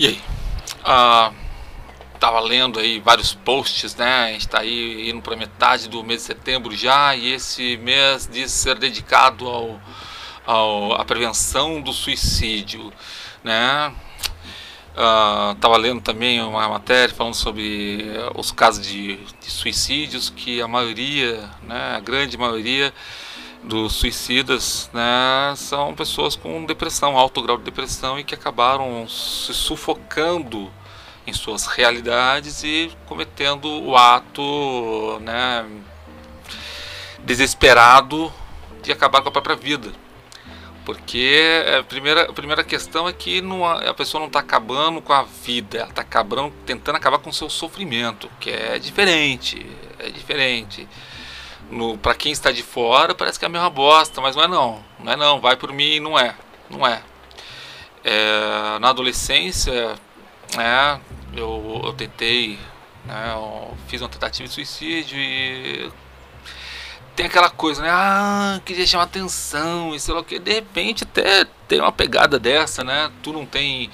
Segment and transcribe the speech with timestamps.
[0.00, 0.20] E aí?
[0.82, 1.30] Ah,
[2.18, 4.28] tava lendo aí vários posts, né?
[4.28, 8.26] A gente tá aí indo para metade do mês de setembro já e esse mês
[8.26, 9.78] diz ser dedicado ao,
[10.46, 12.90] ao à prevenção do suicídio,
[13.44, 13.92] né?
[14.92, 18.02] Uh, tava lendo também uma matéria falando sobre
[18.34, 22.90] os casos de, de suicídios que a maioria, né, a grande maioria
[23.62, 29.52] dos suicidas né, são pessoas com depressão, alto grau de depressão e que acabaram se
[29.52, 30.70] sufocando
[31.26, 35.66] em suas realidades e cometendo o ato né,
[37.22, 38.32] desesperado
[38.82, 39.92] de acabar com a própria vida.
[40.84, 45.12] Porque a primeira, a primeira questão é que não, a pessoa não está acabando com
[45.12, 49.64] a vida, ela está acabando, tentando acabar com o seu sofrimento, que é diferente,
[49.98, 50.88] é diferente
[52.02, 54.84] para quem está de fora parece que é a mesma bosta, mas não é não,
[54.98, 56.34] não é não, vai por mim, não é,
[56.68, 57.02] não é.
[58.04, 59.94] é na adolescência,
[60.56, 61.00] né,
[61.34, 62.58] eu, eu tentei,
[63.04, 65.90] né, eu fiz uma tentativa de suicídio e
[67.14, 71.04] tem aquela coisa, né, ah, queria chamar atenção e sei lá o que, de repente
[71.04, 73.90] até tem uma pegada dessa, né, tu não tem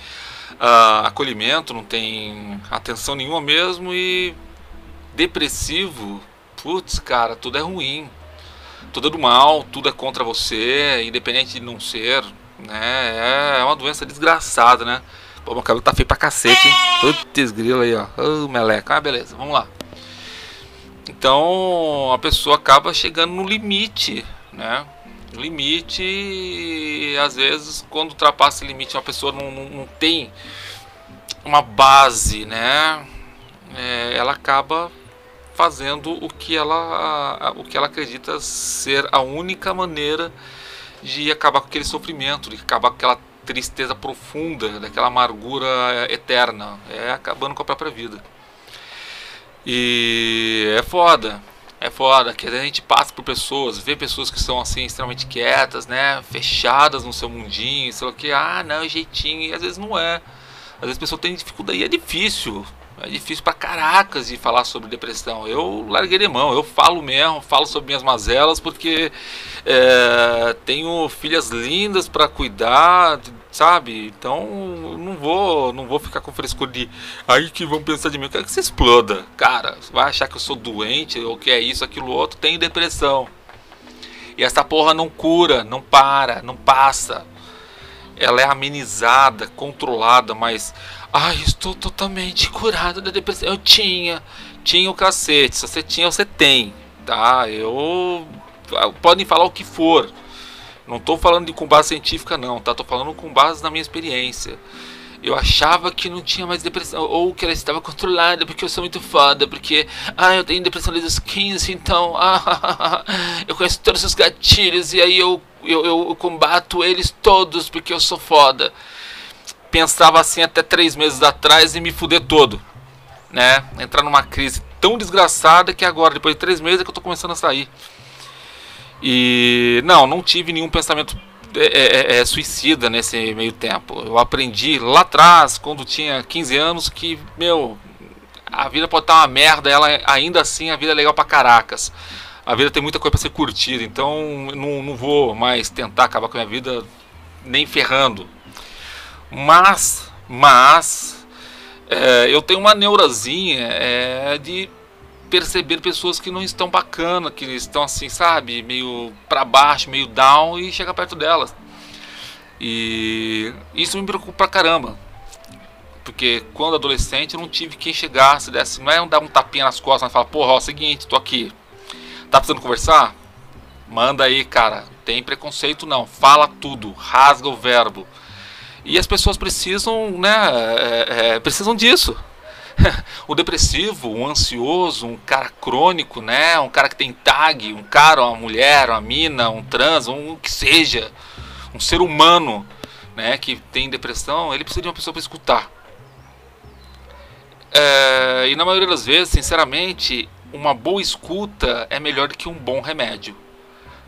[0.53, 4.35] uh, acolhimento, não tem atenção nenhuma mesmo e
[5.15, 6.23] depressivo
[6.67, 8.11] putz, cara, tudo é ruim,
[8.92, 12.25] tudo é do mal, tudo é contra você, independente de não ser,
[12.59, 13.61] né?
[13.61, 15.00] É uma doença desgraçada, né?
[15.44, 16.75] Pô, meu cabelo tá feio pra cacete, hein?
[17.00, 18.06] Putz, grilo aí, ó.
[18.17, 18.97] Ô, oh, meleca.
[18.97, 19.69] Ah, beleza, vamos lá.
[21.09, 24.84] Então, a pessoa acaba chegando no limite, né?
[25.34, 30.33] Limite, e às vezes, quando ultrapassa o limite, uma pessoa não, não, não tem
[31.44, 33.06] uma base, né?
[33.77, 34.91] É, ela acaba
[35.57, 40.31] fazendo o que ela, o que ela acredita ser a única maneira
[41.03, 45.67] de acabar com aquele sofrimento, de acabar com aquela tristeza profunda, daquela amargura
[46.11, 48.22] eterna, é acabando com a própria vida.
[49.65, 51.43] E é foda,
[51.81, 55.87] é foda, que a gente passa por pessoas, vê pessoas que são assim extremamente quietas,
[55.87, 59.78] né, fechadas no seu mundinho, sei lá que, ah, não, é jeitinho, e às vezes
[59.78, 60.21] não é.
[60.77, 62.67] Às vezes a pessoa tem dificuldade, e é difícil,
[63.03, 65.47] é difícil pra caracas de falar sobre depressão.
[65.47, 69.12] Eu larguei de mão, eu falo mesmo, falo sobre minhas mazelas, porque
[69.65, 73.21] é, tenho filhas lindas para cuidar,
[73.53, 74.06] sabe?
[74.06, 76.89] Então não vou, não vou ficar com frescor de
[77.29, 78.25] aí que vão pensar de mim.
[78.25, 79.77] Eu quero que você exploda, cara.
[79.81, 83.29] Você vai achar que eu sou doente ou que é isso, aquilo outro, tenho depressão.
[84.39, 87.27] E essa porra não cura, não para, não passa.
[88.19, 90.72] Ela é amenizada, controlada, mas
[91.19, 93.49] Ai, estou totalmente curado da depressão.
[93.49, 94.22] Eu tinha,
[94.62, 95.56] tinha o cacete.
[95.56, 96.75] Se você tinha, você tem,
[97.06, 97.49] tá?
[97.49, 98.28] Eu
[99.00, 100.10] podem falar o que for.
[100.87, 102.75] Não estou falando de com base científica não, tá?
[102.75, 104.59] Tô falando com base na minha experiência.
[105.22, 108.82] Eu achava que não tinha mais depressão, ou que ela estava controlada, porque eu sou
[108.82, 113.04] muito foda, porque, ah, eu tenho depressão desde os 15, então, ah,
[113.49, 118.00] eu conheço todos os gatilhos, e aí eu, eu, eu combato eles todos, porque eu
[118.00, 118.72] sou foda
[119.76, 122.59] pensava assim até três meses atrás e me fuder todo.
[123.31, 123.62] Né?
[123.78, 127.00] Entrar numa crise tão desgraçada que agora, depois de três meses, é que eu tô
[127.03, 127.69] começando a sair.
[129.03, 131.19] E não, não tive nenhum pensamento
[131.55, 134.03] é, é, é, suicida nesse meio tempo.
[134.05, 137.79] Eu aprendi lá atrás, quando tinha 15 anos, que, meu,
[138.47, 141.93] a vida pode estar uma merda, ela ainda assim a vida é legal pra caracas.
[142.45, 146.29] A vida tem muita coisa para ser curtida, então não, não vou mais tentar acabar
[146.29, 146.85] com a minha vida
[147.45, 148.29] nem ferrando.
[149.31, 151.27] Mas, mas,
[151.89, 154.71] é, eu tenho uma neurazinha é, de
[155.31, 160.59] perceber pessoas que não estão bacana, que estão assim, sabe, meio para baixo, meio down
[160.59, 161.54] e chegar perto delas.
[162.60, 164.98] E isso me preocupa pra caramba.
[166.04, 169.81] Porque quando adolescente eu não tive quem chegasse, desse, não é dar um tapinha nas
[169.81, 171.53] costas, mas falar, porra, ó, seguinte, tô aqui.
[172.31, 173.14] Tá precisando conversar?
[173.88, 174.84] Manda aí, cara.
[175.04, 176.06] Tem preconceito não.
[176.06, 176.93] Fala tudo.
[176.93, 178.06] Rasga o verbo.
[178.84, 182.17] E as pessoas precisam, né, é, é, precisam disso.
[183.26, 188.25] o depressivo, o ansioso, um cara crônico, né, um cara que tem tag, um cara,
[188.25, 191.11] uma mulher, uma mina, um trans, um que seja,
[191.75, 192.67] um ser humano,
[193.14, 195.70] né, que tem depressão, ele precisa de uma pessoa para escutar.
[197.73, 202.55] É, e na maioria das vezes, sinceramente, uma boa escuta é melhor do que um
[202.55, 203.37] bom remédio.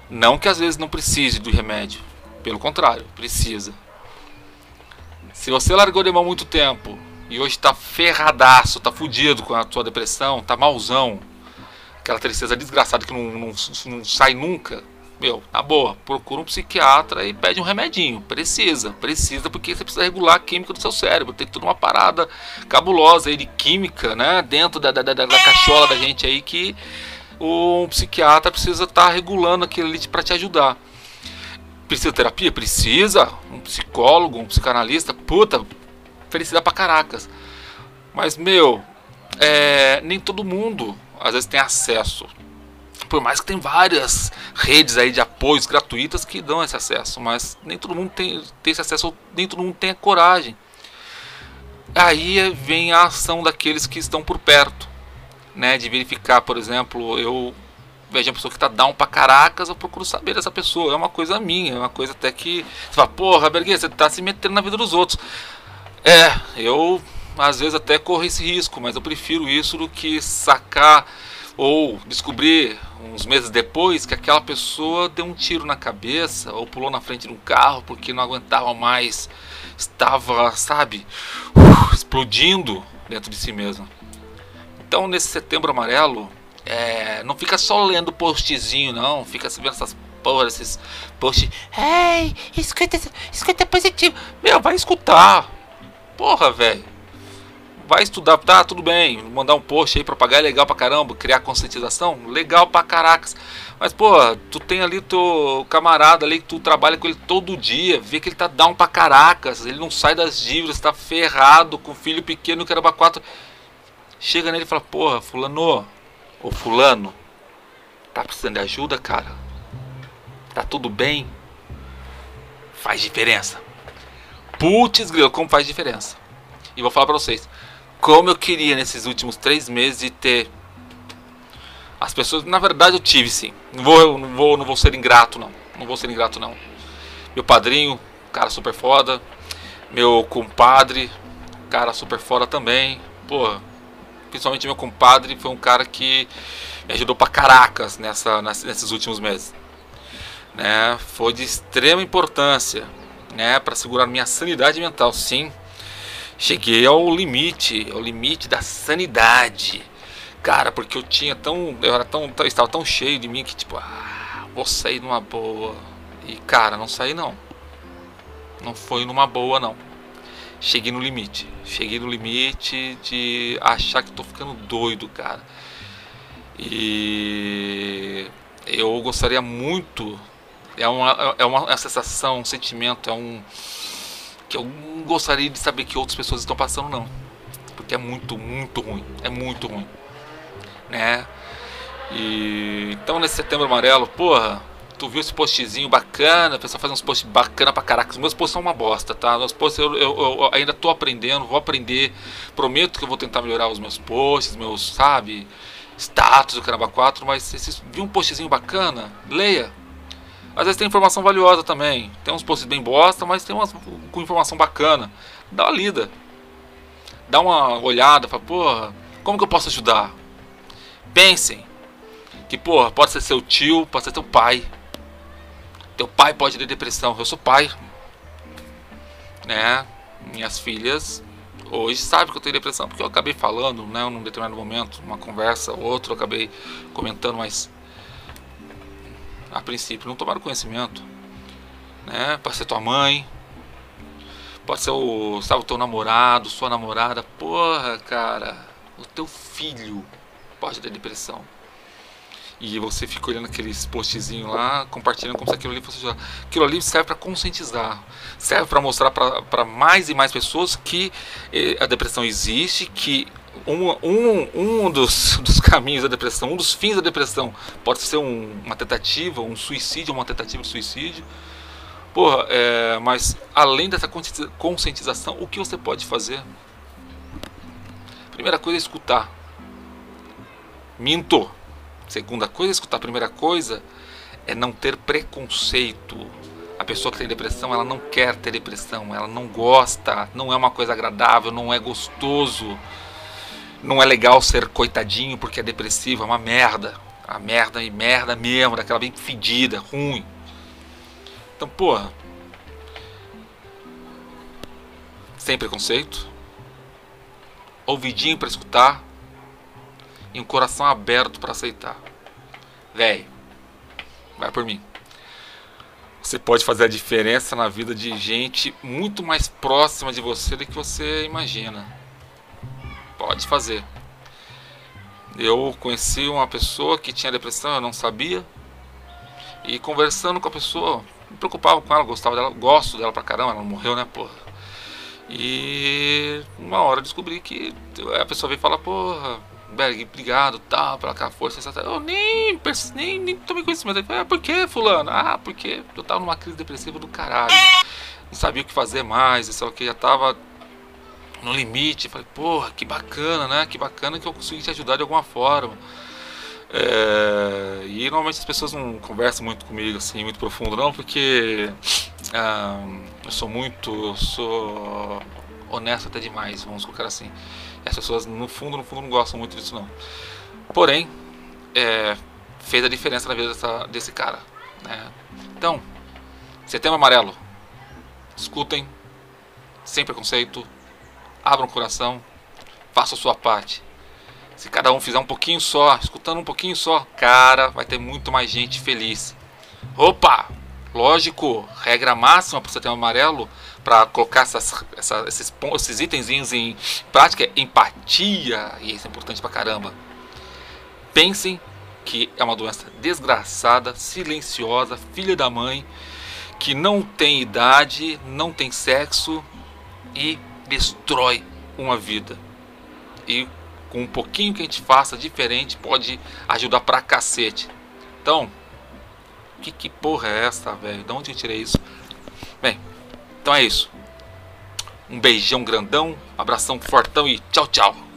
[0.08, 2.00] Não que às vezes não precise do remédio,
[2.42, 3.74] pelo contrário, precisa.
[5.34, 6.98] Se você largou de mão muito tempo
[7.28, 11.20] e hoje está ferradaço, está fudido com a sua depressão, está malzão,
[11.98, 13.52] aquela tristeza desgraçada que não, não,
[13.86, 14.82] não sai nunca,
[15.20, 18.20] meu, na boa, procura um psiquiatra e pede um remedinho.
[18.20, 21.34] Precisa, precisa, porque você precisa regular a química do seu cérebro.
[21.34, 22.28] Tem toda uma parada
[22.68, 24.40] cabulosa aí de química, né?
[24.42, 26.74] Dentro da, da, da, da cachola da gente aí que
[27.40, 30.76] um psiquiatra precisa estar tá regulando aquilo ali para te ajudar.
[31.88, 32.52] Precisa terapia?
[32.52, 33.28] Precisa.
[33.50, 35.64] Um psicólogo, um psicanalista, puta,
[36.30, 37.28] felicidade pra caracas.
[38.14, 38.82] Mas, meu,
[39.38, 42.26] é, nem todo mundo às vezes tem acesso.
[43.08, 47.56] Por mais que tem várias redes aí de apoios gratuitas que dão esse acesso, mas
[47.64, 50.56] nem todo mundo tem, tem esse acesso, nem todo mundo tem a coragem.
[51.94, 54.88] Aí vem a ação daqueles que estão por perto,
[55.54, 55.78] né?
[55.78, 57.54] De verificar, por exemplo, eu
[58.10, 60.92] vejo uma pessoa que tá down pra caracas, eu procuro saber dessa pessoa.
[60.92, 62.64] É uma coisa minha, é uma coisa até que.
[62.90, 65.18] Você fala, porra, Berguinha, você tá se metendo na vida dos outros.
[66.04, 67.00] É, eu
[67.36, 71.06] às vezes até corro esse risco, mas eu prefiro isso do que sacar
[71.56, 72.78] ou descobrir
[73.12, 77.26] uns meses depois que aquela pessoa deu um tiro na cabeça ou pulou na frente
[77.26, 79.28] de um carro porque não aguentava mais,
[79.76, 81.06] estava, sabe,
[81.54, 83.88] uh, explodindo dentro de si mesma.
[84.80, 86.30] Então, nesse setembro amarelo,
[86.64, 90.78] é, não fica só lendo postzinho, não, fica vendo essas porra, esses
[91.20, 91.48] posts.
[91.76, 93.00] Hey, escuta,
[93.32, 94.14] escuta positivo.
[94.42, 95.57] Meu, vai escutar.
[96.18, 96.98] Porra, velho
[97.88, 101.40] vai estudar, tá, tudo bem, mandar um post aí, propagar é legal pra caramba, criar
[101.40, 103.34] conscientização, legal pra caracas.
[103.80, 104.14] Mas, pô,
[104.50, 108.28] tu tem ali teu camarada ali que tu trabalha com ele todo dia, vê que
[108.28, 112.66] ele tá down pra caracas, ele não sai das dívidas, tá ferrado com filho pequeno
[112.66, 113.22] que era pra quatro.
[114.20, 115.88] Chega nele e fala, porra, fulano,
[116.42, 117.14] ou fulano,
[118.12, 119.34] tá precisando de ajuda, cara?
[120.52, 121.26] Tá tudo bem?
[122.74, 123.67] Faz diferença.
[124.58, 126.16] Putz, grilo, como faz diferença?
[126.76, 127.48] E vou falar pra vocês
[128.00, 130.48] como eu queria nesses últimos três meses de ter
[132.00, 132.44] as pessoas.
[132.44, 133.52] Na verdade, eu tive sim.
[133.72, 135.50] Não vou, não vou, não vou ser ingrato não.
[135.78, 136.54] Não vou ser ingrato não.
[137.34, 137.98] Meu padrinho,
[138.32, 139.20] cara super foda.
[139.90, 141.10] Meu compadre,
[141.70, 143.00] cara super foda também.
[143.26, 143.60] Porra,
[144.30, 146.28] principalmente meu compadre foi um cara que
[146.86, 149.54] me ajudou pra caracas nessa, nesses últimos meses.
[150.54, 150.98] Né?
[150.98, 152.86] Foi de extrema importância,
[153.34, 155.52] né, para segurar minha sanidade mental, sim
[156.38, 159.82] cheguei ao limite, ao limite da sanidade.
[160.42, 161.76] Cara, porque eu tinha tão.
[161.82, 162.32] Eu era tão.
[162.44, 165.74] Estava tão cheio de mim que, tipo, ah, vou sair numa boa.
[166.26, 167.34] E, cara, não saí não.
[168.62, 169.76] Não foi numa boa, não.
[170.60, 171.46] Cheguei no limite.
[171.64, 175.42] Cheguei no limite de achar que tô ficando doido, cara.
[176.58, 178.26] E
[178.66, 180.18] eu gostaria muito.
[180.78, 183.42] É uma, é uma, é uma sensação, um sentimento, é um
[184.48, 187.06] que eu não gostaria de saber que outras pessoas estão passando, não.
[187.76, 189.04] Porque é muito, muito ruim.
[189.22, 189.86] É muito ruim.
[190.88, 191.26] Né?
[192.12, 194.62] E então nesse setembro amarelo, porra,
[194.98, 198.10] tu viu esse postzinho bacana, a pessoa faz uns posts bacana pra caraca.
[198.10, 199.38] Os meus posts são uma bosta, tá?
[199.38, 202.12] Meus posts eu, eu, eu, ainda tô aprendendo, vou aprender.
[202.56, 205.46] Prometo que eu vou tentar melhorar os meus posts, meus, sabe,
[205.96, 209.72] status do Caramba 4, mas se você viu um postzinho bacana, leia,
[210.58, 212.10] às vezes tem informação valiosa também.
[212.24, 213.72] Tem uns posts bem bosta, mas tem umas
[214.10, 215.08] com informação bacana.
[215.52, 216.10] Dá uma lida.
[217.28, 220.12] Dá uma olhada, fala, porra, como que eu posso ajudar?
[221.14, 221.64] Pensem
[222.48, 224.66] que, porra, pode ser seu tio, pode ser teu pai.
[225.96, 227.14] Teu pai pode ter depressão.
[227.16, 227.70] Eu sou pai.
[229.46, 229.86] Né?
[230.32, 231.22] Minhas filhas
[231.70, 235.18] hoje sabem que eu tenho depressão porque eu acabei falando, né, num determinado momento, uma
[235.18, 236.50] conversa, outro, eu acabei
[236.92, 237.70] comentando, mas
[239.52, 241.02] a princípio não tomaram conhecimento.
[242.06, 242.38] Né?
[242.42, 243.26] Pode ser tua mãe,
[244.66, 247.22] pode ser o, sabe, o teu namorado, sua namorada.
[247.22, 248.56] Porra, cara,
[248.98, 250.04] o teu filho
[250.60, 251.42] pode ter depressão.
[252.60, 256.04] E você fica olhando aqueles postzinhos lá, compartilhando como se aquilo ali fosse.
[256.42, 258.02] Aquilo ali serve para conscientizar,
[258.36, 261.12] serve para mostrar para mais e mais pessoas que
[261.52, 263.28] eh, a depressão existe, que
[263.66, 268.16] um, um, um dos, dos caminhos da depressão, um dos fins da depressão pode ser
[268.16, 271.24] um, uma tentativa, um suicídio, uma tentativa de suicídio.
[272.14, 274.08] Porra, é, mas além dessa
[274.58, 276.42] conscientização, o que você pode fazer?
[278.32, 279.30] Primeira coisa é escutar.
[280.98, 281.50] Minto.
[282.08, 282.98] Segunda coisa é escutar.
[282.98, 283.82] Primeira coisa
[284.46, 286.26] é não ter preconceito.
[286.78, 290.56] A pessoa que tem depressão, ela não quer ter depressão, ela não gosta, não é
[290.56, 292.78] uma coisa agradável, não é gostoso
[293.82, 296.94] não é legal ser coitadinho porque é depressivo, é uma merda.
[297.26, 300.24] A merda e merda mesmo, daquela bem fedida, ruim.
[301.56, 302.12] Então, porra.
[305.36, 306.26] Sem preconceito.
[307.84, 309.02] Ouvidinho para escutar.
[310.32, 311.96] E um coração aberto para aceitar.
[312.94, 313.26] Véi.
[314.38, 314.80] Vai por mim.
[316.22, 320.64] você pode fazer a diferença na vida de gente muito mais próxima de você do
[320.64, 321.97] que você imagina.
[323.38, 323.84] Pode fazer.
[325.38, 328.44] Eu conheci uma pessoa que tinha depressão, eu não sabia.
[329.64, 333.52] E conversando com a pessoa, me preocupava com ela, gostava dela, gosto dela pra caramba,
[333.52, 334.34] ela morreu, né, porra.
[335.30, 337.72] E uma hora descobri que
[338.20, 339.38] a pessoa veio falar, porra,
[339.70, 341.60] Berg, obrigado, tal, pela aquela força.
[341.80, 342.60] Eu nem,
[342.96, 344.04] nem, nem tomei conhecimento.
[344.12, 345.10] ah, por que, fulano?
[345.10, 347.54] Ah, porque eu tava numa crise depressiva do caralho.
[348.26, 350.36] Não sabia o que fazer mais, lá que, já tava
[351.42, 352.08] no limite.
[352.08, 353.66] Falei, porra, que bacana, né?
[353.66, 355.76] Que bacana que eu consegui te ajudar de alguma forma.
[356.70, 361.72] É, e normalmente as pessoas não conversam muito comigo assim, muito profundo não, porque
[362.34, 362.78] ah,
[363.24, 365.22] eu sou muito, eu sou
[365.70, 367.30] honesto até demais, vamos colocar assim.
[367.86, 369.88] As pessoas no fundo, no fundo não gostam muito disso não.
[370.74, 371.08] Porém,
[371.74, 372.16] é,
[372.60, 374.38] fez a diferença na vida dessa, desse cara.
[374.84, 375.10] Né?
[375.56, 375.80] Então,
[376.66, 377.34] setembro amarelo,
[378.36, 378.86] escutem,
[379.84, 380.66] sem preconceito,
[381.44, 382.22] abram o coração,
[382.92, 383.82] façam a sua parte.
[384.56, 388.32] Se cada um fizer um pouquinho só, escutando um pouquinho só, cara, vai ter muito
[388.32, 389.36] mais gente feliz.
[389.96, 390.48] Opa!
[390.94, 393.48] Lógico, regra máxima para o setembro amarelo,
[393.84, 396.76] para colocar essas, essa, esses, esses itenzinhos em
[397.12, 399.94] prática, é empatia, e isso é importante pra caramba.
[401.12, 401.60] Pensem
[402.04, 405.84] que é uma doença desgraçada, silenciosa, filha da mãe,
[406.58, 409.44] que não tem idade, não tem sexo
[410.14, 410.38] e
[410.68, 411.44] destrói
[411.76, 412.38] uma vida.
[413.26, 413.48] E
[413.90, 417.68] com um pouquinho que a gente faça diferente pode ajudar pra cacete.
[418.22, 418.50] Então,
[419.60, 421.04] que, que porra é essa, velho?
[421.04, 421.78] De onde eu tirei isso?
[422.62, 422.78] Bem,
[423.40, 423.90] então é isso.
[425.08, 428.07] Um beijão grandão, abração fortão e tchau, tchau.